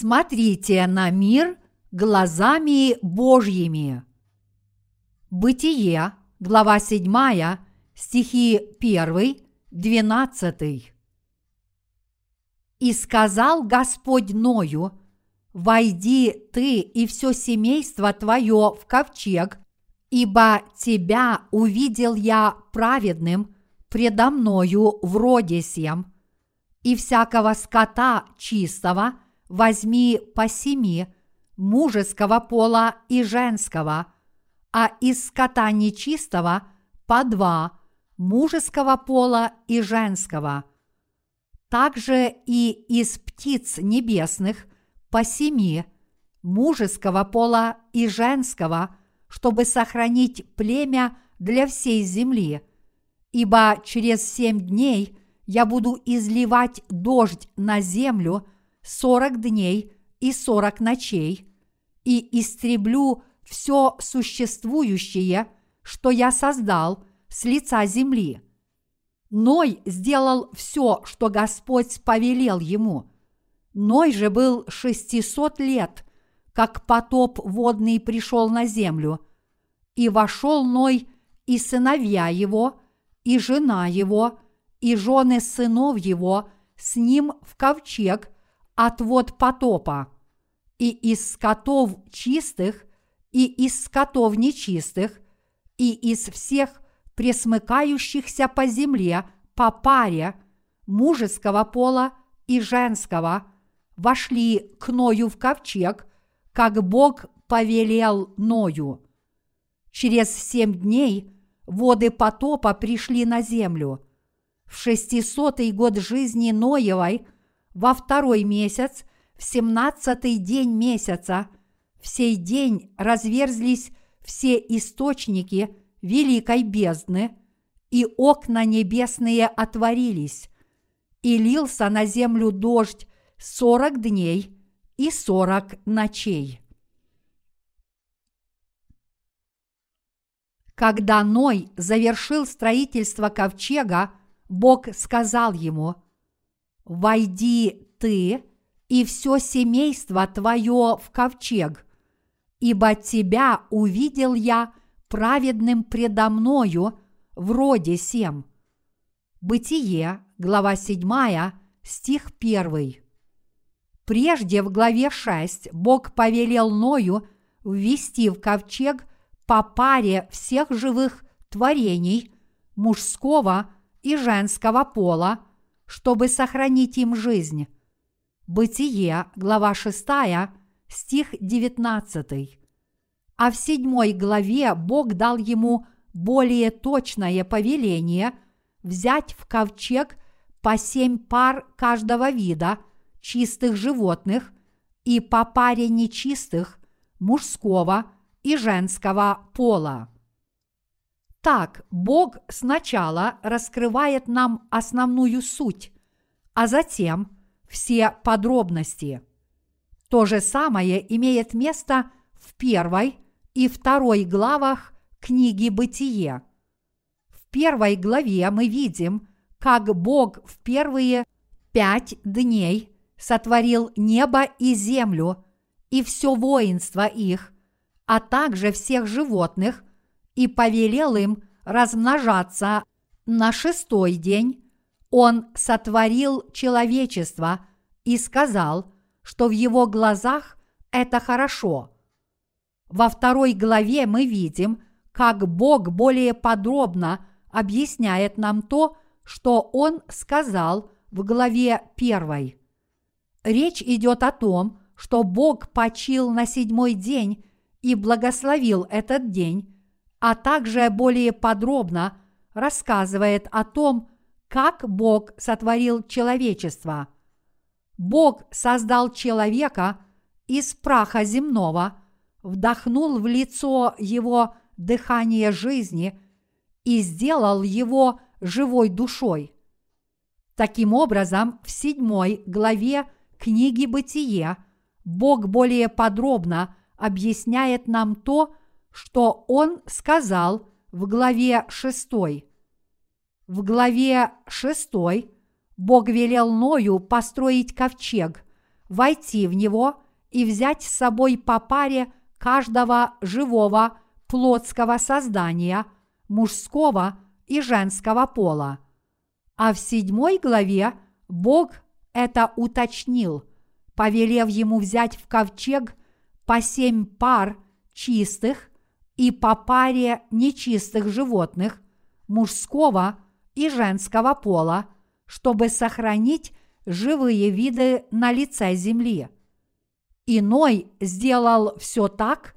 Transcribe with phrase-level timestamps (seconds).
[0.00, 1.58] Смотрите на мир
[1.90, 4.04] глазами Божьими.
[5.28, 7.56] Бытие, глава 7,
[7.96, 9.40] стихи 1,
[9.72, 10.92] 12.
[12.78, 14.92] «И сказал Господь Ною,
[15.52, 19.58] «Войди ты и все семейство твое в ковчег,
[20.10, 23.56] ибо тебя увидел я праведным
[23.88, 26.14] предо мною в роде сем,
[26.84, 29.14] и всякого скота чистого
[29.48, 31.06] возьми по семи,
[31.56, 34.06] мужеского пола и женского,
[34.72, 36.68] а из скота нечистого
[37.06, 37.78] по два,
[38.16, 40.64] мужеского пола и женского.
[41.68, 44.66] Также и из птиц небесных
[45.10, 45.84] по семи,
[46.42, 48.96] мужеского пола и женского,
[49.28, 52.62] чтобы сохранить племя для всей земли.
[53.32, 58.46] Ибо через семь дней я буду изливать дождь на землю
[58.88, 61.46] сорок дней и сорок ночей,
[62.04, 65.46] и истреблю все существующее,
[65.82, 68.40] что я создал с лица земли.
[69.30, 73.10] Ной сделал все, что Господь повелел ему.
[73.74, 76.04] Ной же был шестисот лет,
[76.54, 79.20] как потоп водный пришел на землю,
[79.96, 81.06] и вошел Ной
[81.46, 82.80] и сыновья его,
[83.22, 84.38] и жена его,
[84.80, 88.30] и жены сынов его с ним в ковчег
[88.78, 90.06] от вод потопа,
[90.78, 92.86] и из скотов чистых,
[93.32, 95.18] и из скотов нечистых,
[95.78, 96.80] и из всех
[97.16, 100.36] пресмыкающихся по земле по паре
[100.86, 102.12] мужеского пола
[102.46, 103.48] и женского
[103.96, 106.06] вошли к Ною в ковчег,
[106.52, 109.04] как Бог повелел Ною.
[109.90, 111.36] Через семь дней
[111.66, 114.06] воды потопа пришли на землю.
[114.66, 117.26] В шестисотый год жизни Ноевой,
[117.74, 119.04] во второй месяц,
[119.36, 121.48] в семнадцатый день месяца,
[122.00, 123.90] в сей день разверзлись
[124.22, 127.36] все источники великой бездны,
[127.90, 130.50] и окна небесные отворились,
[131.22, 133.06] и лился на землю дождь
[133.38, 134.56] сорок дней
[134.96, 136.60] и сорок ночей.
[140.74, 144.12] Когда Ной завершил строительство ковчега,
[144.48, 145.96] Бог сказал ему,
[146.88, 148.42] «Войди ты
[148.88, 151.86] и все семейство твое в ковчег,
[152.60, 154.72] ибо тебя увидел я
[155.08, 156.98] праведным предо мною
[157.36, 158.46] в роде сем».
[159.40, 162.94] Бытие, глава 7, стих 1.
[164.04, 167.28] Прежде в главе 6 Бог повелел Ною
[167.64, 169.06] ввести в ковчег
[169.46, 172.34] по паре всех живых творений
[172.74, 173.70] мужского
[174.02, 175.40] и женского пола,
[175.88, 177.66] чтобы сохранить им жизнь.
[178.46, 180.06] Бытие, глава 6,
[180.86, 182.60] стих 19.
[183.36, 188.32] А в седьмой главе Бог дал ему более точное повеление
[188.82, 190.16] взять в ковчег
[190.60, 192.78] по семь пар каждого вида
[193.20, 194.52] чистых животных
[195.04, 196.78] и по паре нечистых
[197.18, 198.12] мужского
[198.42, 200.08] и женского пола.
[201.48, 205.94] Так Бог сначала раскрывает нам основную суть,
[206.52, 207.30] а затем
[207.66, 209.22] все подробности.
[210.10, 213.16] То же самое имеет место в первой
[213.54, 216.42] и второй главах книги «Бытие».
[217.30, 219.26] В первой главе мы видим,
[219.58, 221.24] как Бог в первые
[221.72, 225.46] пять дней сотворил небо и землю
[225.88, 227.54] и все воинство их–
[228.08, 229.84] а также всех животных,
[230.38, 232.84] и повелел им размножаться
[233.26, 234.62] на шестой день,
[235.10, 237.66] он сотворил человечество
[238.04, 240.56] и сказал, что в его глазах
[240.92, 241.90] это хорошо.
[242.88, 244.80] Во второй главе мы видим,
[245.10, 252.60] как Бог более подробно объясняет нам то, что Он сказал в главе первой.
[253.42, 257.44] Речь идет о том, что Бог почил на седьмой день
[257.82, 259.74] и благословил этот день,
[260.20, 262.18] а также более подробно
[262.54, 264.08] рассказывает о том,
[264.48, 267.08] как Бог сотворил человечество.
[267.96, 269.98] Бог создал человека
[270.46, 271.98] из праха земного,
[272.42, 276.18] вдохнул в лицо его дыхание жизни
[276.84, 279.52] и сделал его живой душой.
[280.54, 283.06] Таким образом, в седьмой главе
[283.38, 284.56] книги «Бытие»
[285.04, 288.54] Бог более подробно объясняет нам то,
[288.90, 292.10] что он сказал в главе 6.
[293.46, 294.90] В главе 6
[295.76, 298.44] Бог велел Ною построить ковчег
[298.88, 305.86] войти в него и взять с собой по паре каждого живого плотского создания,
[306.28, 308.78] мужского и женского пола.
[309.56, 310.94] А в седьмой главе
[311.28, 311.72] Бог
[312.12, 313.44] это уточнил,
[313.94, 315.94] повелев ему взять в ковчег
[316.46, 317.56] по семь пар
[317.92, 318.67] чистых
[319.18, 321.82] и по паре нечистых животных
[322.28, 323.18] мужского
[323.54, 324.86] и женского пола,
[325.26, 326.52] чтобы сохранить
[326.86, 329.28] живые виды на лице земли.
[330.24, 332.54] Иной сделал все так,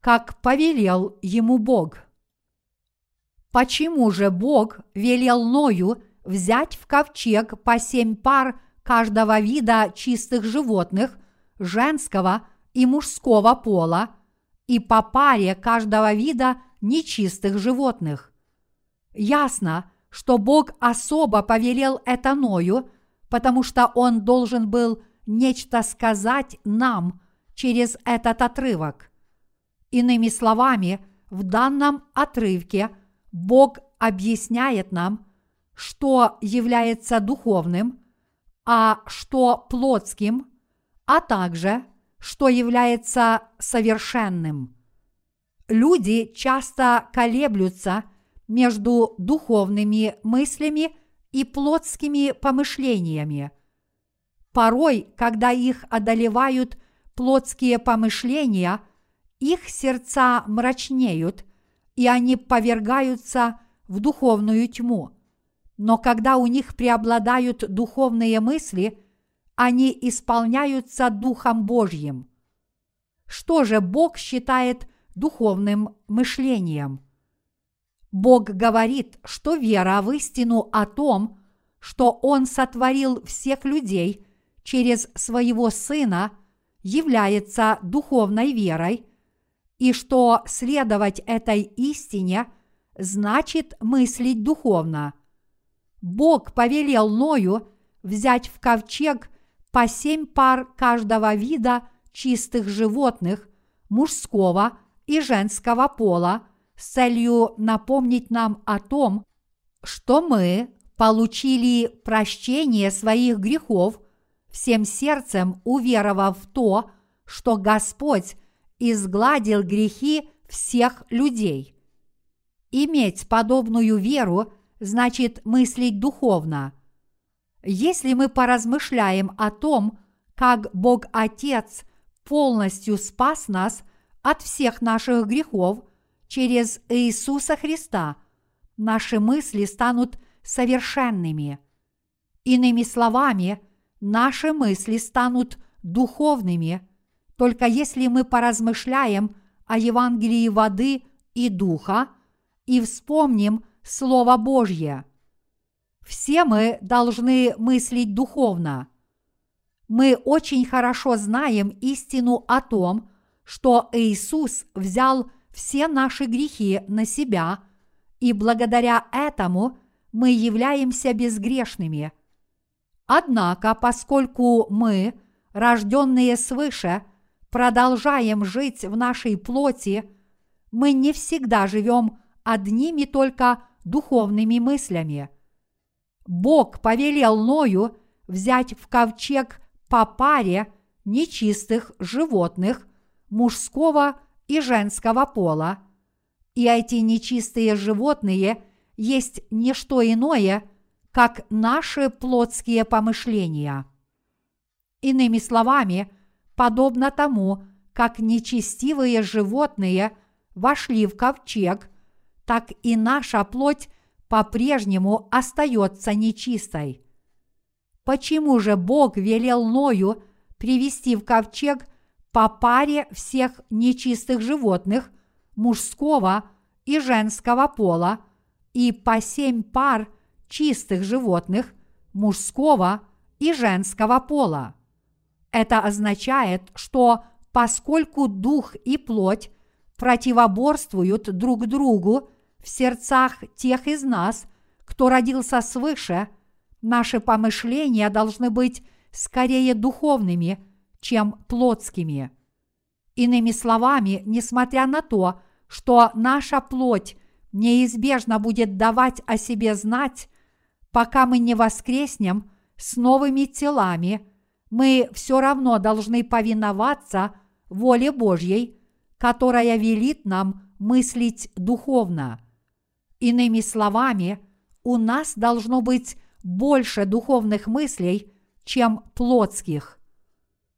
[0.00, 1.98] как повелел ему Бог.
[3.52, 11.18] Почему же Бог велел Ною взять в ковчег по семь пар каждого вида чистых животных,
[11.58, 14.14] женского и мужского пола,
[14.68, 18.32] и по паре каждого вида нечистых животных?
[19.12, 22.88] Ясно, что Бог особо повелел это Ною,
[23.28, 27.20] потому что Он должен был нечто сказать нам
[27.54, 29.10] через этот отрывок.
[29.90, 32.90] Иными словами, в данном отрывке
[33.32, 35.26] Бог объясняет нам,
[35.74, 37.98] что является духовным,
[38.64, 40.46] а что плотским,
[41.06, 41.84] а также
[42.18, 44.76] что является совершенным.
[45.68, 48.04] Люди часто колеблются
[48.48, 50.96] между духовными мыслями
[51.30, 53.50] и плотскими помышлениями.
[54.52, 56.78] Порой, когда их одолевают
[57.14, 58.80] плотские помышления,
[59.38, 61.44] их сердца мрачнеют,
[61.96, 65.10] и они повергаются в духовную тьму.
[65.76, 69.04] Но когда у них преобладают духовные мысли,
[69.58, 72.30] они исполняются Духом Божьим.
[73.26, 77.00] Что же Бог считает духовным мышлением?
[78.12, 81.40] Бог говорит, что вера в истину о том,
[81.80, 84.24] что Он сотворил всех людей
[84.62, 86.30] через своего Сына,
[86.84, 89.06] является духовной верой,
[89.78, 92.46] и что следовать этой истине
[92.96, 95.14] значит мыслить духовно.
[96.00, 97.66] Бог повелел Ною
[98.04, 99.28] взять в ковчег
[99.70, 101.82] по семь пар каждого вида
[102.12, 103.48] чистых животных,
[103.88, 106.42] мужского и женского пола–
[106.78, 109.26] с целью напомнить нам о том,
[109.82, 114.00] что мы получили прощение своих грехов,
[114.48, 116.90] всем сердцем уверовав в то,
[117.24, 118.36] что Господь
[118.78, 121.74] изгладил грехи всех людей.
[122.70, 126.72] Иметь подобную веру значит мыслить духовно.
[127.70, 129.98] Если мы поразмышляем о том,
[130.34, 131.82] как Бог Отец
[132.24, 133.82] полностью спас нас
[134.22, 135.84] от всех наших грехов
[136.28, 138.16] через Иисуса Христа
[138.78, 141.58] наши мысли станут совершенными.
[142.42, 143.60] Иными словами,
[144.00, 146.88] наши мысли станут духовными,
[147.36, 149.36] только если мы поразмышляем
[149.66, 151.02] о Евангелии воды
[151.34, 152.08] и духа
[152.64, 155.04] и вспомним Слово Божье.
[156.08, 158.88] Все мы должны мыслить духовно.
[159.88, 163.10] Мы очень хорошо знаем истину о том,
[163.44, 167.62] что Иисус взял все наши грехи на себя,
[168.20, 169.76] и благодаря этому
[170.10, 172.12] мы являемся безгрешными.
[173.06, 175.12] Однако, поскольку мы,
[175.52, 177.02] рожденные свыше,
[177.50, 180.08] продолжаем жить в нашей плоти,
[180.72, 185.28] мы не всегда живем одними только духовными мыслями.
[186.28, 190.70] Бог повелел Ною взять в ковчег по паре
[191.06, 192.86] нечистых животных
[193.30, 195.78] мужского и женского пола,
[196.54, 198.62] и эти нечистые животные
[198.98, 200.64] есть не что иное,
[201.12, 203.86] как наши плотские помышления.
[205.00, 206.12] Иными словами,
[206.56, 210.14] подобно тому, как нечестивые животные
[210.54, 211.88] вошли в ковчег,
[212.44, 213.88] так и наша плоть
[214.28, 217.02] по-прежнему остается нечистой.
[218.04, 220.22] Почему же Бог велел Ною
[220.58, 221.86] привести в ковчег–
[222.32, 225.10] по паре всех нечистых животных
[225.56, 226.44] мужского
[226.84, 228.20] и женского пола
[228.72, 230.08] и по семь пар
[230.48, 231.74] чистых животных
[232.12, 233.02] мужского
[233.38, 234.74] и женского пола.
[235.50, 239.50] Это означает, что поскольку дух и плоть
[239.96, 242.30] противоборствуют друг другу
[242.68, 244.46] в сердцах тех из нас,
[244.84, 246.28] кто родился свыше,
[246.82, 250.62] наши помышления должны быть скорее духовными,
[251.00, 252.30] чем плотскими.
[253.14, 257.16] Иными словами, несмотря на то, что наша плоть
[257.52, 260.28] неизбежно будет давать о себе знать,
[260.92, 264.30] пока мы не воскреснем с новыми телами,
[264.68, 267.32] мы все равно должны повиноваться
[267.70, 268.78] воле Божьей,
[269.16, 272.38] которая велит нам мыслить духовно.
[273.20, 274.38] Иными словами,
[274.84, 278.32] у нас должно быть больше духовных мыслей,
[278.64, 279.98] чем плотских.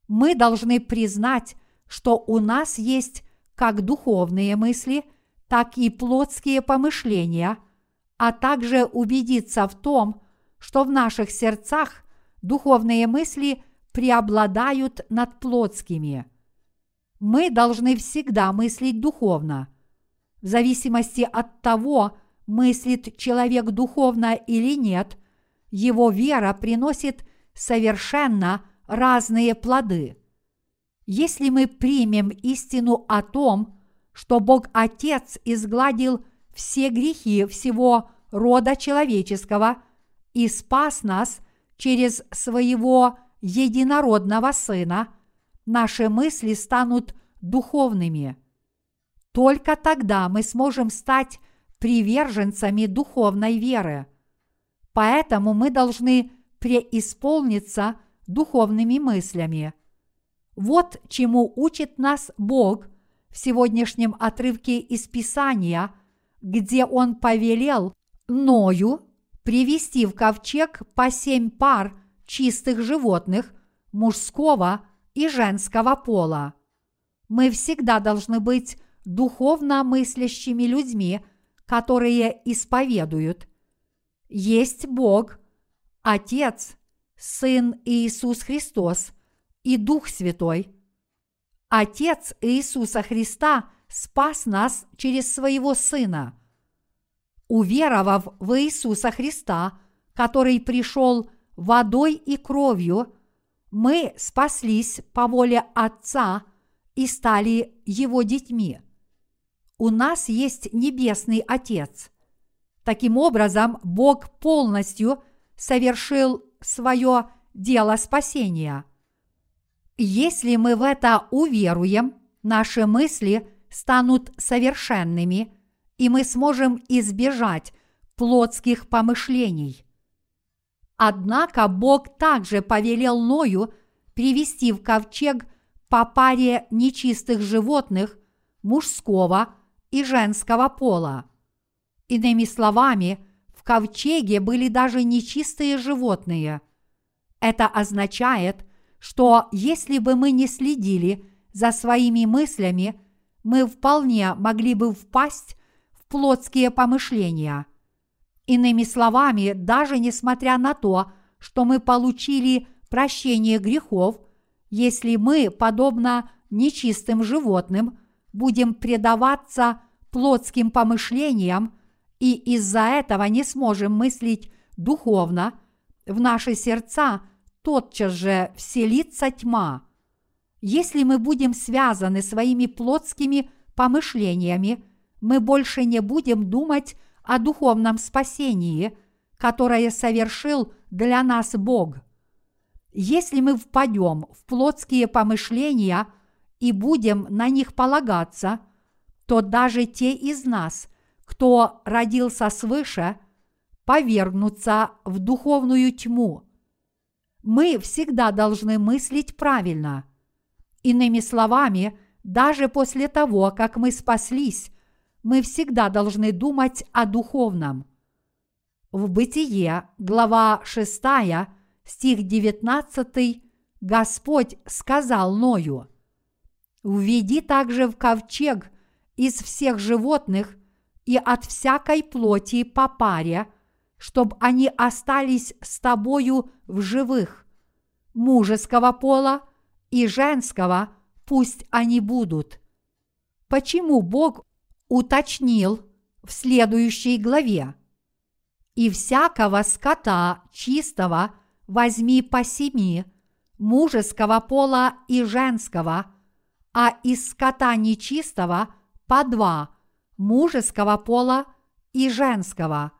[0.08, 1.54] Мы должны признать,
[1.86, 3.22] что у нас есть
[3.54, 5.04] как духовные мысли,
[5.48, 7.58] так и плотские помышления,
[8.16, 10.22] а также убедиться в том,
[10.58, 12.04] что в наших сердцах
[12.42, 16.26] духовные мысли преобладают над плотскими.
[17.18, 19.68] Мы должны всегда мыслить духовно.
[20.40, 22.16] В зависимости от того,
[22.50, 25.16] мыслит человек духовно или нет,
[25.70, 30.16] его вера приносит совершенно разные плоды.
[31.06, 33.78] Если мы примем истину о том,
[34.12, 39.82] что Бог Отец изгладил все грехи всего рода человеческого
[40.34, 41.40] и спас нас
[41.76, 45.08] через своего единородного Сына,
[45.66, 48.36] наши мысли станут духовными.
[49.32, 51.38] Только тогда мы сможем стать
[51.80, 54.06] приверженцами духовной веры.
[54.92, 57.96] Поэтому мы должны преисполниться
[58.26, 59.74] духовными мыслями.
[60.56, 62.86] Вот чему учит нас Бог
[63.30, 65.92] в сегодняшнем отрывке из Писания,
[66.42, 67.94] где Он повелел
[68.28, 69.00] Ною
[69.42, 73.52] привести в ковчег по семь пар чистых животных
[73.90, 74.82] мужского
[75.14, 76.54] и женского пола.
[77.28, 81.20] Мы всегда должны быть духовно мыслящими людьми,
[81.70, 83.46] которые исповедуют.
[84.28, 85.38] Есть Бог,
[86.02, 86.76] Отец,
[87.16, 89.12] Сын Иисус Христос
[89.62, 90.74] и Дух Святой.
[91.68, 96.36] Отец Иисуса Христа спас нас через своего Сына.
[97.46, 99.78] Уверовав в Иисуса Христа,
[100.12, 103.14] который пришел водой и кровью,
[103.70, 106.42] мы спаслись по воле Отца
[106.96, 108.80] и стали Его детьми
[109.80, 112.10] у нас есть Небесный Отец.
[112.84, 115.22] Таким образом, Бог полностью
[115.56, 118.84] совершил свое дело спасения.
[119.96, 125.50] Если мы в это уверуем, наши мысли станут совершенными,
[125.96, 127.72] и мы сможем избежать
[128.16, 129.86] плотских помышлений.
[130.98, 133.72] Однако Бог также повелел Ною
[134.12, 135.46] привести в ковчег
[135.88, 138.18] по паре нечистых животных
[138.62, 139.54] мужского
[139.90, 141.30] и женского пола.
[142.08, 143.18] Иными словами,
[143.54, 146.60] в ковчеге были даже нечистые животные.
[147.40, 148.66] Это означает,
[148.98, 153.00] что если бы мы не следили за своими мыслями,
[153.42, 155.56] мы вполне могли бы впасть
[155.92, 157.66] в плотские помышления.
[158.46, 164.20] Иными словами, даже несмотря на то, что мы получили прощение грехов,
[164.68, 167.98] если мы, подобно нечистым животным,
[168.32, 171.78] будем предаваться плотским помышлениям
[172.18, 175.54] и из-за этого не сможем мыслить духовно,
[176.06, 177.22] в наши сердца
[177.62, 179.86] тотчас же вселится тьма.
[180.60, 184.84] Если мы будем связаны своими плотскими помышлениями,
[185.20, 188.96] мы больше не будем думать о духовном спасении,
[189.38, 191.96] которое совершил для нас Бог.
[192.92, 196.06] Если мы впадем в плотские помышления–
[196.60, 198.60] и будем на них полагаться,
[199.26, 200.88] то даже те из нас,
[201.24, 203.18] кто родился свыше,
[203.84, 206.44] повергнутся в духовную тьму.
[207.42, 210.04] Мы всегда должны мыслить правильно.
[210.82, 214.70] Иными словами, даже после того, как мы спаслись,
[215.22, 217.86] мы всегда должны думать о духовном.
[218.92, 221.02] В Бытие, глава 6,
[221.84, 223.42] стих 19,
[223.80, 225.88] Господь сказал Ною–
[226.82, 228.70] Введи также в ковчег
[229.16, 230.56] из всех животных
[231.04, 233.48] и от всякой плоти по паре,
[233.98, 237.46] чтобы они остались с тобою в живых.
[238.14, 239.42] Мужеского пола
[239.90, 240.90] и женского
[241.26, 242.60] пусть они будут.
[243.46, 244.46] Почему Бог
[244.88, 245.86] уточнил
[246.22, 247.74] в следующей главе?
[248.74, 251.34] И всякого скота чистого
[251.66, 253.04] возьми по семи,
[253.58, 256.06] мужеского пола и женского–
[256.72, 258.74] а из скота нечистого
[259.06, 259.70] по два,
[260.16, 261.46] мужеского пола
[261.92, 262.92] и женского.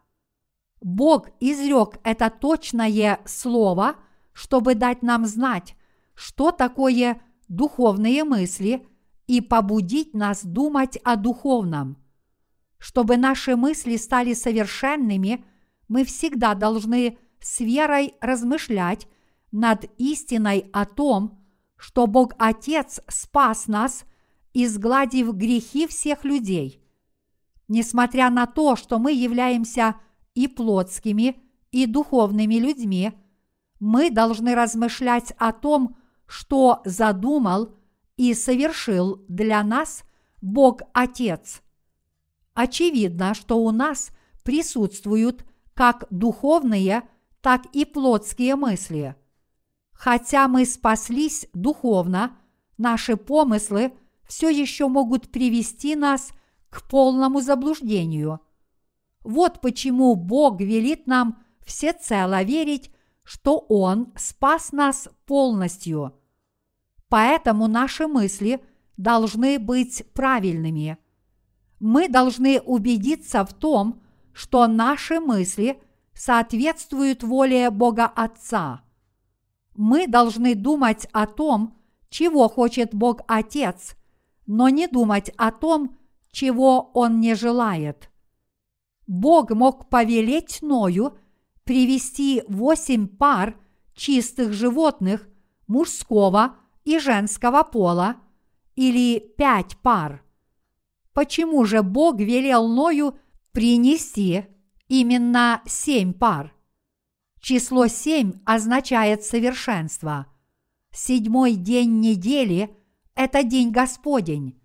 [0.80, 3.96] Бог изрек это точное слово,
[4.32, 5.76] чтобы дать нам знать,
[6.14, 8.86] что такое духовные мысли
[9.26, 11.98] и побудить нас думать о духовном.
[12.78, 15.44] Чтобы наши мысли стали совершенными,
[15.88, 19.06] мы всегда должны с верой размышлять
[19.52, 21.39] над истиной о том,
[21.80, 24.04] что Бог Отец спас нас,
[24.52, 26.84] изгладив грехи всех людей.
[27.68, 29.96] Несмотря на то, что мы являемся
[30.34, 33.12] и плотскими, и духовными людьми,
[33.78, 35.96] мы должны размышлять о том,
[36.26, 37.74] что задумал
[38.18, 40.04] и совершил для нас
[40.42, 41.62] Бог Отец.
[42.52, 44.10] Очевидно, что у нас
[44.44, 47.08] присутствуют как духовные,
[47.40, 49.16] так и плотские мысли.
[50.00, 52.34] Хотя мы спаслись духовно,
[52.78, 53.92] наши помыслы
[54.26, 56.30] все еще могут привести нас
[56.70, 58.40] к полному заблуждению.
[59.22, 62.90] Вот почему Бог велит нам всецело верить,
[63.24, 66.14] что Он спас нас полностью.
[67.10, 68.64] Поэтому наши мысли
[68.96, 70.96] должны быть правильными.
[71.78, 74.00] Мы должны убедиться в том,
[74.32, 75.78] что наши мысли
[76.14, 78.82] соответствуют воле Бога Отца.
[79.82, 81.74] Мы должны думать о том,
[82.10, 83.96] чего хочет Бог Отец,
[84.44, 85.96] но не думать о том,
[86.30, 88.10] чего Он не желает.
[89.06, 91.16] Бог мог повелеть Ною
[91.64, 93.58] привести восемь пар
[93.94, 95.26] чистых животных
[95.66, 98.16] мужского и женского пола
[98.76, 100.22] или пять пар.
[101.14, 103.14] Почему же Бог велел Ною
[103.52, 104.44] принести
[104.88, 106.54] именно семь пар?
[107.40, 110.26] Число семь означает совершенство.
[110.92, 112.76] Седьмой день недели–
[113.14, 114.60] это день Господень.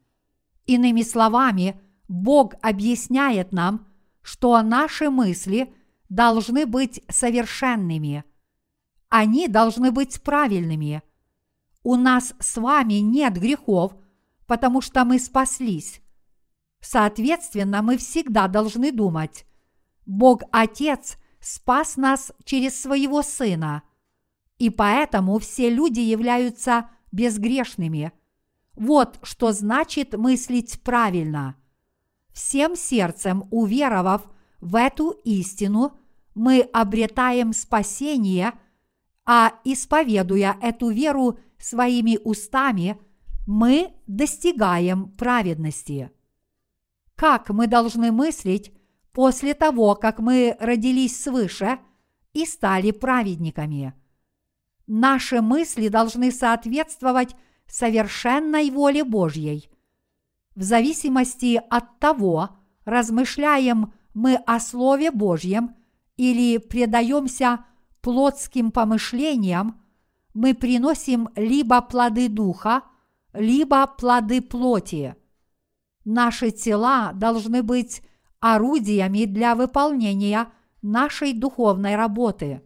[0.66, 3.88] Иными словами, Бог объясняет нам,
[4.22, 5.74] что наши мысли
[6.10, 8.24] должны быть совершенными.
[9.10, 11.02] Они должны быть правильными.
[11.84, 13.96] У нас с вами нет грехов,
[14.48, 16.02] потому что мы спаслись.
[16.82, 19.46] Соответственно, мы всегда должны думать,
[20.06, 23.84] Бог Отец спас нас через своего Сына,
[24.58, 28.12] и поэтому все люди являются безгрешными.
[28.74, 31.56] Вот что значит мыслить правильно.
[32.34, 34.24] Всем сердцем уверовав
[34.60, 35.98] в эту истину,
[36.34, 38.54] мы обретаем спасение,
[39.24, 43.00] а исповедуя эту веру своими устами,
[43.46, 46.12] мы достигаем праведности.
[47.16, 48.74] Как мы должны мыслить
[49.16, 51.80] после того, как мы родились свыше
[52.34, 53.94] и стали праведниками?
[54.88, 57.34] Наши мысли должны соответствовать
[57.66, 59.70] совершенной воле Божьей.
[60.54, 62.50] В зависимости от того,
[62.84, 65.76] размышляем мы о Слове Божьем
[66.18, 67.66] или предаемся
[68.02, 69.82] плотским помышлениям,
[70.34, 72.84] мы приносим либо плоды духа,
[73.34, 75.16] либо плоды плоти.
[76.04, 78.02] Наши тела должны быть
[78.46, 80.50] орудиями для выполнения
[80.84, 82.62] нашей духовной работы.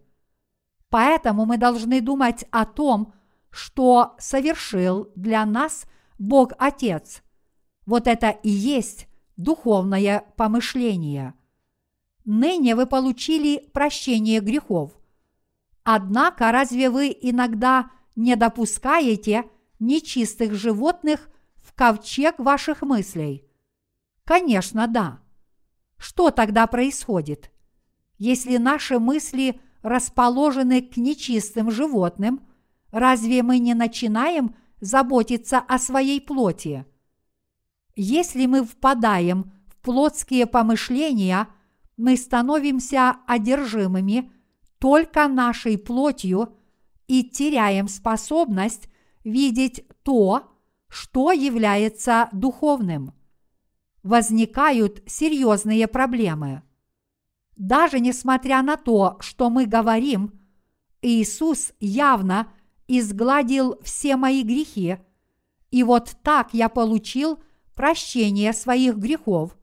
[0.90, 3.14] Поэтому мы должны думать о том,
[3.48, 5.86] что совершил для нас
[6.18, 7.22] Бог Отец.
[7.86, 11.32] Вот это и есть духовное помышление.
[12.26, 14.92] Ныне вы получили прощение грехов.
[15.82, 19.46] Однако разве вы иногда не допускаете
[19.78, 23.46] нечистых животных в ковчег ваших мыслей?
[24.24, 25.20] Конечно, да.
[26.00, 27.52] Что тогда происходит?
[28.16, 32.40] Если наши мысли расположены к нечистым животным,
[32.90, 36.86] разве мы не начинаем заботиться о своей плоти?
[37.96, 41.48] Если мы впадаем в плотские помышления,
[41.98, 44.32] мы становимся одержимыми
[44.78, 46.56] только нашей плотью
[47.08, 48.88] и теряем способность
[49.22, 50.50] видеть то,
[50.88, 53.12] что является духовным.
[54.02, 56.62] Возникают серьезные проблемы.
[57.56, 60.40] Даже несмотря на то, что мы говорим,
[61.02, 62.52] Иисус явно
[62.88, 64.98] изгладил все мои грехи,
[65.70, 67.42] и вот так я получил
[67.74, 69.56] прощение своих грехов,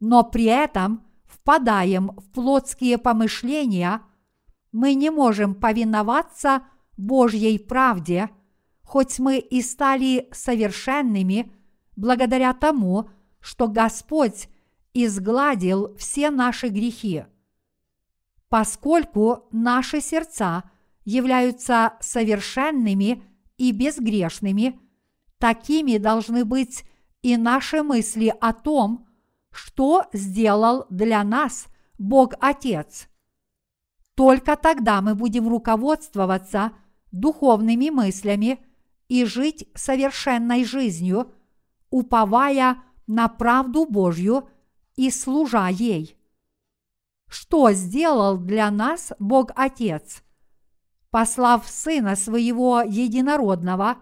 [0.00, 4.02] но при этом впадаем в плотские помышления,
[4.72, 6.62] мы не можем повиноваться
[6.96, 8.30] Божьей правде–
[8.84, 11.52] хоть мы и стали совершенными
[11.96, 13.10] благодаря тому,
[13.44, 14.48] что Господь
[14.94, 17.26] изгладил все наши грехи.
[18.48, 20.64] Поскольку наши сердца
[21.04, 23.22] являются совершенными
[23.58, 24.80] и безгрешными,
[25.38, 26.84] такими должны быть
[27.20, 29.06] и наши мысли о том,
[29.50, 31.66] что сделал для нас
[31.98, 33.08] Бог Отец.
[34.14, 36.72] Только тогда мы будем руководствоваться
[37.12, 38.58] духовными мыслями–
[39.08, 41.32] и жить совершенной жизнью,
[41.90, 44.48] уповая на правду Божью
[44.96, 46.16] и служа ей.
[47.28, 50.24] Что сделал для нас Бог Отец?
[51.14, 53.98] послав Сына Своего Единородного,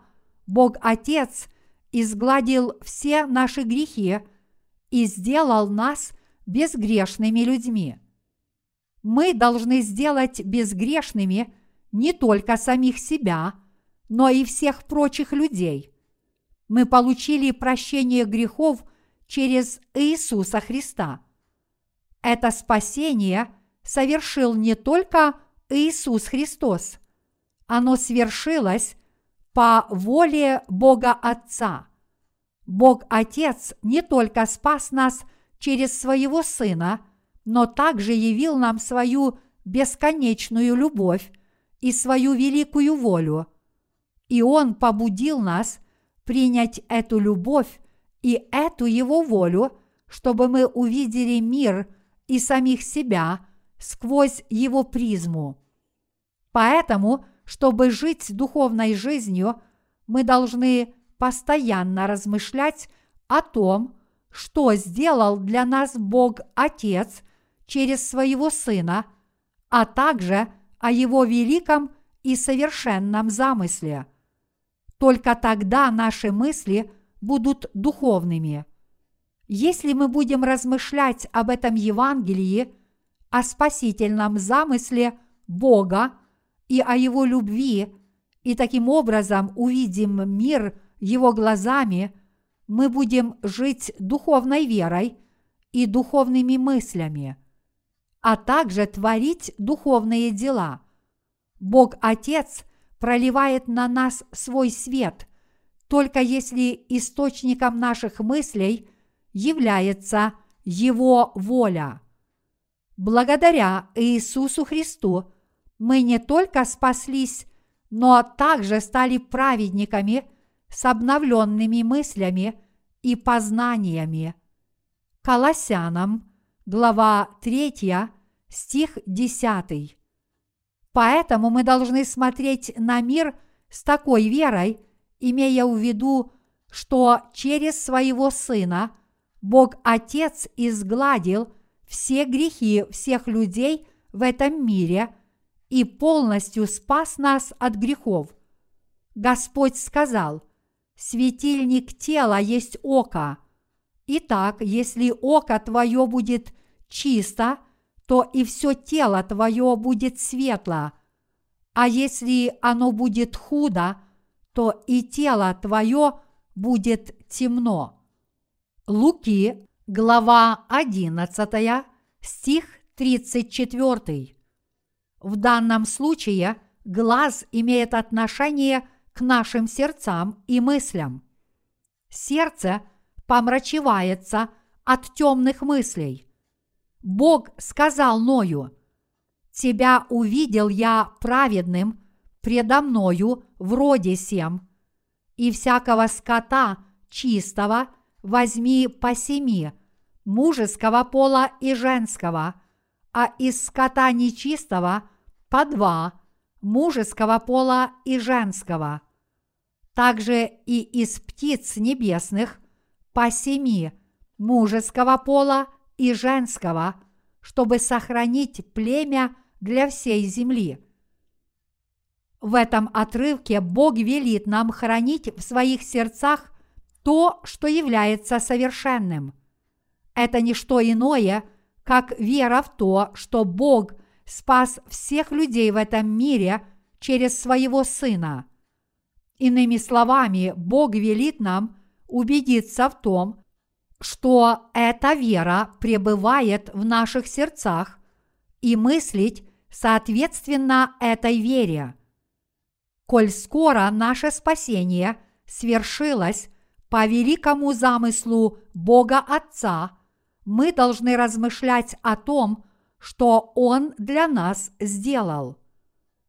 [0.46, 1.46] Бог Отец
[1.92, 4.20] изгладил все наши грехи
[4.88, 6.12] и сделал нас
[6.46, 7.98] безгрешными людьми.
[9.02, 11.52] Мы должны сделать безгрешными
[11.92, 13.56] не только самих себя,
[14.08, 15.92] но и всех прочих людей.
[16.68, 18.84] Мы получили прощение грехов
[19.32, 21.22] через Иисуса Христа.
[22.20, 23.48] Это спасение
[23.82, 25.36] совершил не только
[25.70, 26.98] Иисус Христос,
[27.66, 28.94] оно свершилось
[29.54, 31.86] по воле Бога Отца.
[32.66, 35.22] Бог Отец не только спас нас
[35.58, 37.00] через своего Сына,
[37.46, 41.32] но также явил нам свою бесконечную любовь
[41.80, 43.46] и свою великую волю.
[44.28, 45.80] И Он побудил нас
[46.24, 47.80] принять эту любовь
[48.22, 49.76] и эту Его волю,
[50.08, 51.86] чтобы мы увидели мир
[52.26, 53.46] и самих себя
[53.78, 55.58] сквозь Его призму.
[56.52, 59.60] Поэтому, чтобы жить духовной жизнью,
[60.06, 62.88] мы должны постоянно размышлять
[63.26, 63.96] о том,
[64.30, 67.22] что сделал для нас Бог Отец
[67.66, 69.06] через своего Сына,
[69.68, 71.90] а также о Его великом
[72.22, 74.06] и совершенном замысле.
[74.98, 76.90] Только тогда наши мысли
[77.22, 78.66] будут духовными.
[79.48, 82.74] Если мы будем размышлять об этом Евангелии,
[83.30, 86.12] о спасительном замысле Бога
[86.68, 87.94] и о Его любви,
[88.42, 92.12] и таким образом увидим мир Его глазами,
[92.66, 95.16] мы будем жить духовной верой
[95.70, 97.36] и духовными мыслями,
[98.20, 100.82] а также творить духовные дела.
[101.60, 102.64] Бог Отец
[102.98, 105.26] проливает на нас свой свет,
[105.92, 108.88] только если источником наших мыслей
[109.32, 110.32] является
[110.64, 112.00] Его воля.
[112.96, 115.28] Благодаря Иисусу Христу–
[115.82, 117.48] мы не только спаслись,
[117.90, 120.24] но также стали праведниками
[120.68, 122.54] с обновленными мыслями
[123.02, 124.36] и познаниями.
[125.22, 126.32] Колоссянам,
[126.66, 127.72] глава 3,
[128.48, 129.98] стих 10.
[130.92, 133.34] Поэтому мы должны смотреть на мир
[133.68, 134.78] с такой верой,
[135.22, 136.32] имея в виду,
[136.70, 138.92] что через своего Сына
[139.40, 141.48] Бог Отец изгладил
[141.86, 145.14] все грехи всех людей в этом мире–
[145.72, 148.28] и полностью спас нас от грехов.
[149.14, 150.42] Господь сказал,
[150.96, 153.38] светильник тела есть око.
[154.06, 156.52] Итак, если око твое будет
[156.90, 157.58] чисто,
[158.04, 160.92] то и все тело твое будет светло,
[161.72, 163.96] а если оно будет худо,
[164.52, 166.20] то и тело твое
[166.54, 168.02] будет темно.
[168.86, 171.84] Луки, глава 11,
[172.20, 172.64] стих
[172.96, 174.36] 34.
[175.20, 181.22] В данном случае глаз имеет отношение к нашим сердцам и мыслям.
[182.08, 182.82] Сердце
[183.26, 184.50] помрачевается
[184.84, 186.28] от темных мыслей.
[187.02, 188.76] Бог сказал Ною,
[189.52, 192.02] «Тебя увидел я праведным
[192.42, 194.68] предо мною в роде сем,
[195.36, 197.88] и всякого скота чистого
[198.22, 199.70] возьми по семи,
[200.24, 202.60] мужеского пола и женского,
[203.12, 205.08] а из скота нечистого
[205.48, 206.20] по два
[206.60, 209.00] мужеского пола и женского.
[209.94, 212.60] Также и из птиц небесных
[213.12, 213.92] по семи
[214.38, 216.96] мужеского пола и женского,
[217.40, 220.84] чтобы сохранить племя для всей земли.
[222.42, 226.52] В этом отрывке Бог велит нам хранить в своих сердцах
[227.04, 229.32] то, что является совершенным.
[230.14, 231.44] Это не что иное,
[231.84, 233.92] как вера в то, что Бог
[234.26, 236.66] спас всех людей в этом мире
[236.98, 238.46] через своего Сына.
[239.38, 241.76] Иными словами, Бог велит нам
[242.08, 243.44] убедиться в том,
[244.00, 248.00] что эта вера пребывает в наших сердцах
[248.60, 251.94] и мыслить соответственно этой вере.
[253.12, 256.48] Коль скоро наше спасение свершилось
[256.88, 259.98] по великому замыслу Бога Отца,
[260.46, 262.64] мы должны размышлять о том,
[262.96, 265.58] что Он для нас сделал.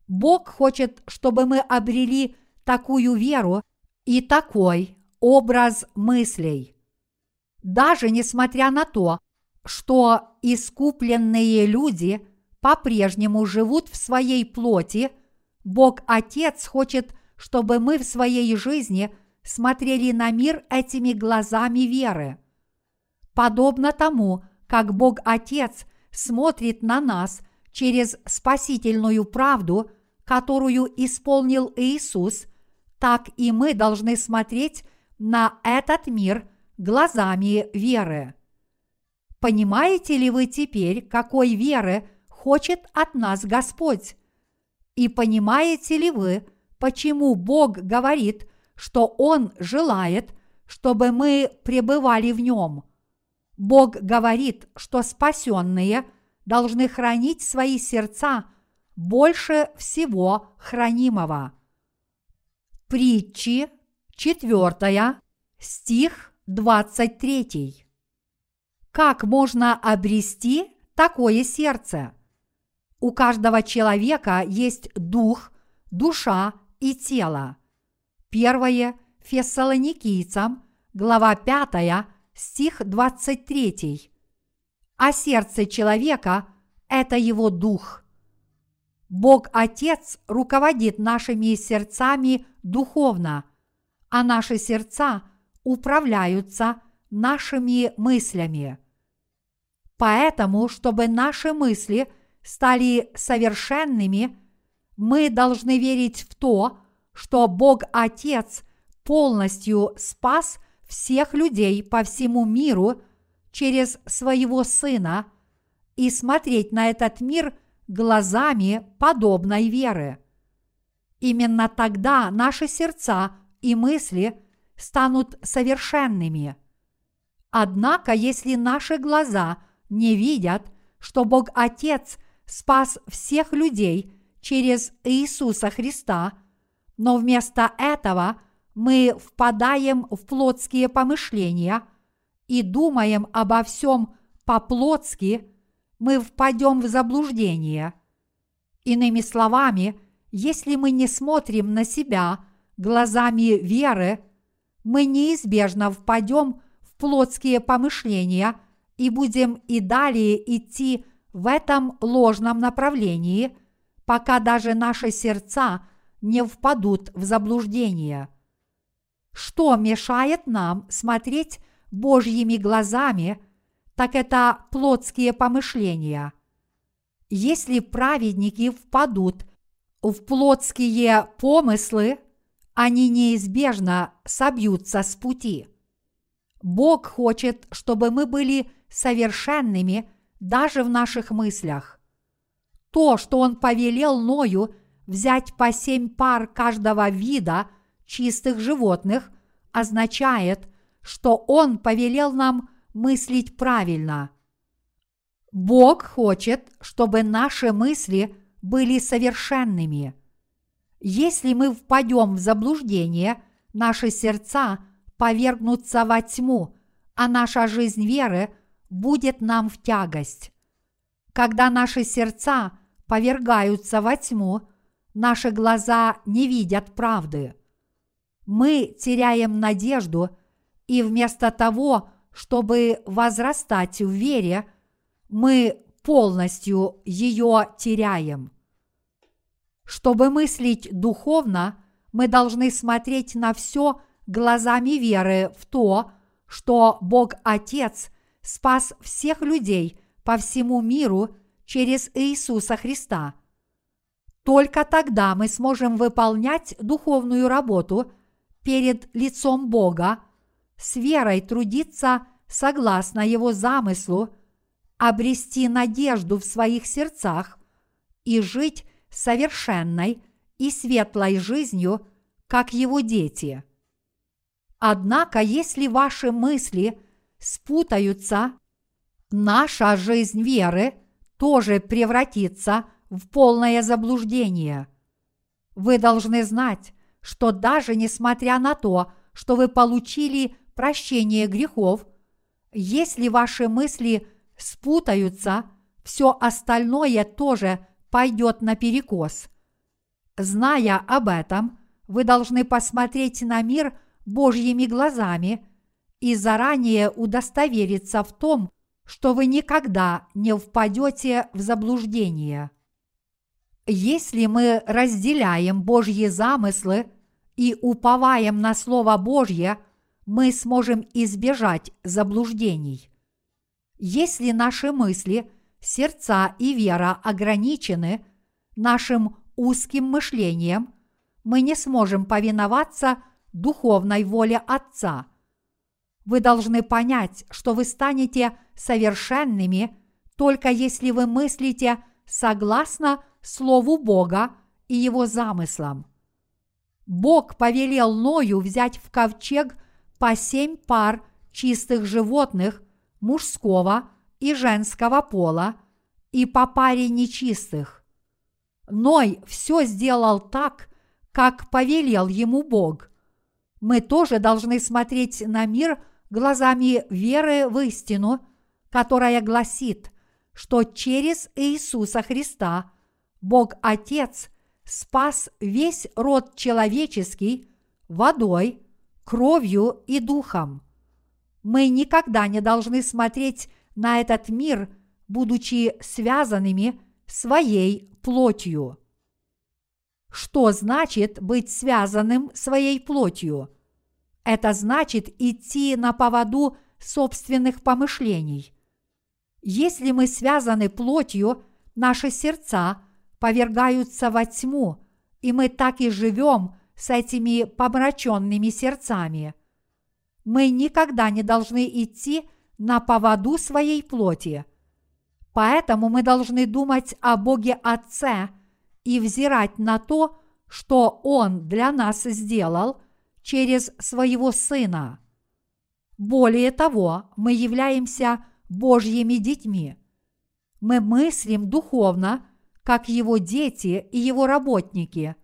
[0.09, 3.61] Бог хочет, чтобы мы обрели такую веру
[4.03, 6.75] и такой образ мыслей.
[7.61, 9.19] Даже несмотря на то,
[9.63, 12.27] что искупленные люди
[12.59, 15.11] по-прежнему живут в своей плоти,
[15.63, 22.37] Бог Отец хочет, чтобы мы в своей жизни смотрели на мир этими глазами веры.
[23.33, 29.89] Подобно тому, как Бог Отец смотрит на нас через спасительную правду,
[30.25, 32.45] которую исполнил Иисус,
[32.99, 34.83] так и мы должны смотреть
[35.19, 36.47] на этот мир
[36.77, 38.35] глазами веры.
[39.39, 44.15] Понимаете ли вы теперь, какой веры хочет от нас Господь?
[44.95, 46.45] И понимаете ли вы,
[46.77, 50.33] почему Бог говорит, что Он желает,
[50.65, 52.83] чтобы мы пребывали в Нем?
[53.57, 56.05] Бог говорит, что спасенные
[56.45, 58.45] должны хранить свои сердца
[58.95, 61.53] больше всего хранимого.
[62.87, 63.69] Притчи,
[64.15, 65.19] 4,
[65.57, 67.85] стих 23.
[68.91, 72.13] Как можно обрести такое сердце?
[73.03, 75.51] У каждого человека есть дух,
[75.91, 77.57] душа и тело.
[78.29, 80.63] Первое Фессалоникийцам,
[80.93, 84.09] глава 5, стих 23.
[84.95, 86.47] А сердце человека–
[86.87, 88.05] это его дух.
[89.09, 93.43] Бог Отец руководит нашими сердцами духовно,
[94.11, 95.23] а наши сердца
[95.65, 98.77] управляются нашими мыслями.
[99.97, 102.07] Поэтому, чтобы наши мысли
[102.43, 104.37] стали совершенными,
[104.97, 106.77] мы должны верить в то,
[107.13, 108.63] что Бог Отец
[109.03, 113.01] полностью спас всех людей по всему миру
[113.51, 115.27] через своего Сына
[115.95, 117.53] и смотреть на этот мир
[117.87, 120.19] глазами подобной веры.
[121.19, 124.41] Именно тогда наши сердца и мысли
[124.75, 126.55] станут совершенными.
[127.51, 129.57] Однако, если наши глаза–
[129.93, 136.33] не видят, что Бог Отец спас всех людей через Иисуса Христа,
[136.97, 138.37] но вместо этого
[138.75, 141.83] мы впадаем в плотские помышления
[142.47, 145.47] и думаем обо всем по-плотски,
[145.99, 147.93] мы впадем в заблуждение.
[148.83, 149.97] Иными словами,
[150.31, 152.39] если мы не смотрим на себя
[152.75, 154.19] глазами веры,
[154.83, 158.59] мы неизбежно впадем в плотские помышления–
[158.97, 163.57] и будем и далее идти в этом ложном направлении,
[164.05, 165.85] пока даже наши сердца
[166.21, 168.29] не впадут в заблуждение.
[169.33, 171.59] Что мешает нам смотреть
[171.91, 173.43] Божьими глазами,
[173.95, 176.33] так это плотские помышления.
[177.29, 179.45] Если праведники впадут
[180.01, 182.19] в плотские помыслы,
[182.75, 185.67] они неизбежно собьются с пути.
[186.61, 190.09] Бог хочет, чтобы мы были совершенными
[190.43, 192.01] даже в наших мыслях.
[192.91, 194.75] То, что Он повелел Ною
[195.07, 197.67] взять по семь пар каждого вида
[198.05, 199.31] чистых животных,
[199.71, 200.67] означает,
[201.01, 204.31] что Он повелел нам мыслить правильно.
[205.53, 210.13] Бог хочет, чтобы наши мысли были совершенными.
[210.99, 214.79] Если мы впадем в заблуждение, наши сердца
[215.15, 216.75] повергнутся во тьму,
[217.15, 218.53] а наша жизнь веры–
[218.93, 220.51] будет нам в тягость.
[221.33, 222.73] Когда наши сердца
[223.07, 224.61] повергаются во тьму,
[225.13, 227.55] наши глаза не видят правды.
[228.45, 230.29] Мы теряем надежду,
[230.87, 234.67] и вместо того, чтобы возрастать в вере,
[235.29, 238.51] мы полностью ее теряем.
[239.85, 246.11] Чтобы мыслить духовно, мы должны смотреть на все глазами веры в то,
[246.45, 248.11] что Бог Отец
[248.43, 253.33] спас всех людей по всему миру через Иисуса Христа.
[254.43, 258.11] Только тогда мы сможем выполнять духовную работу
[258.61, 260.19] перед лицом Бога,
[260.77, 264.29] с верой трудиться согласно Его замыслу,
[264.97, 267.57] обрести надежду в своих сердцах
[268.25, 270.21] и жить совершенной
[270.57, 272.05] и светлой жизнью,
[272.47, 273.63] как Его дети.
[274.79, 276.99] Однако, если ваши мысли–
[277.43, 278.53] спутаются,
[279.29, 280.93] наша жизнь веры
[281.37, 284.87] тоже превратится в полное заблуждение.
[285.75, 292.05] Вы должны знать, что даже несмотря на то, что вы получили прощение грехов,
[292.71, 294.27] если ваши мысли
[294.57, 295.65] спутаются,
[296.03, 299.47] все остальное тоже пойдет наперекос.
[300.37, 305.67] Зная об этом, вы должны посмотреть на мир Божьими глазами–
[306.23, 308.71] и заранее удостовериться в том,
[309.03, 312.71] что вы никогда не впадете в заблуждение.
[313.85, 317.07] Если мы разделяем Божьи замыслы
[317.57, 319.79] и уповаем на Слово Божье,
[320.25, 323.09] мы сможем избежать заблуждений.
[323.99, 328.25] Если наши мысли, сердца и вера ограничены,
[328.77, 330.93] нашим узким мышлением,
[331.43, 333.17] мы не сможем повиноваться
[333.51, 335.25] духовной воле Отца.
[336.25, 339.97] Вы должны понять, что вы станете совершенными
[340.35, 344.51] только если вы мыслите согласно Слову Бога
[344.87, 346.05] и Его замыслам.
[347.05, 349.75] Бог повелел Ною взять в ковчег
[350.17, 352.81] по семь пар чистых животных
[353.19, 354.09] мужского
[354.39, 355.75] и женского пола
[356.31, 358.03] и по паре нечистых.
[358.89, 360.89] Ной все сделал так,
[361.31, 363.09] как повелел ему Бог.
[363.81, 366.01] Мы тоже должны смотреть на мир
[366.33, 368.39] глазами веры в истину,
[368.89, 370.11] которая гласит,
[370.53, 372.91] что через Иисуса Христа
[373.39, 374.49] Бог Отец
[374.83, 377.69] спас весь род человеческий
[378.07, 378.81] водой,
[379.23, 380.81] кровью и духом.
[381.61, 384.89] Мы никогда не должны смотреть на этот мир,
[385.27, 388.97] будучи связанными своей плотью.
[390.31, 393.69] Что значит быть связанным своей плотью?
[394.43, 398.73] Это значит идти на поводу собственных помышлений.
[399.61, 401.63] Если мы связаны плотью,
[401.95, 403.01] наши сердца
[403.39, 405.05] повергаются во тьму,
[405.41, 409.53] и мы так и живем с этими помраченными сердцами.
[410.43, 414.65] Мы никогда не должны идти на поводу своей плоти.
[415.53, 418.49] Поэтому мы должны думать о Боге Отце
[419.03, 422.99] и взирать на то, что Он для нас сделал
[423.43, 425.19] через своего Сына.
[426.17, 429.97] Более того, мы являемся Божьими детьми.
[430.79, 432.47] Мы мыслим духовно,
[432.81, 435.35] как Его дети и Его работники.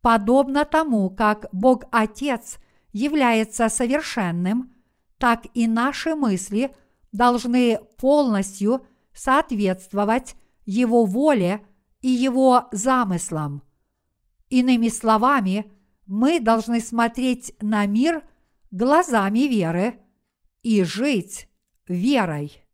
[0.00, 2.58] Подобно тому, как Бог Отец
[2.92, 4.74] является совершенным,
[5.18, 6.74] так и наши мысли
[7.12, 11.66] должны полностью соответствовать Его воле
[12.00, 13.62] и Его замыслам.
[14.48, 15.70] Иными словами,
[16.08, 18.24] мы должны смотреть на мир
[18.70, 20.00] глазами веры
[20.62, 21.48] и жить
[21.86, 22.64] верой.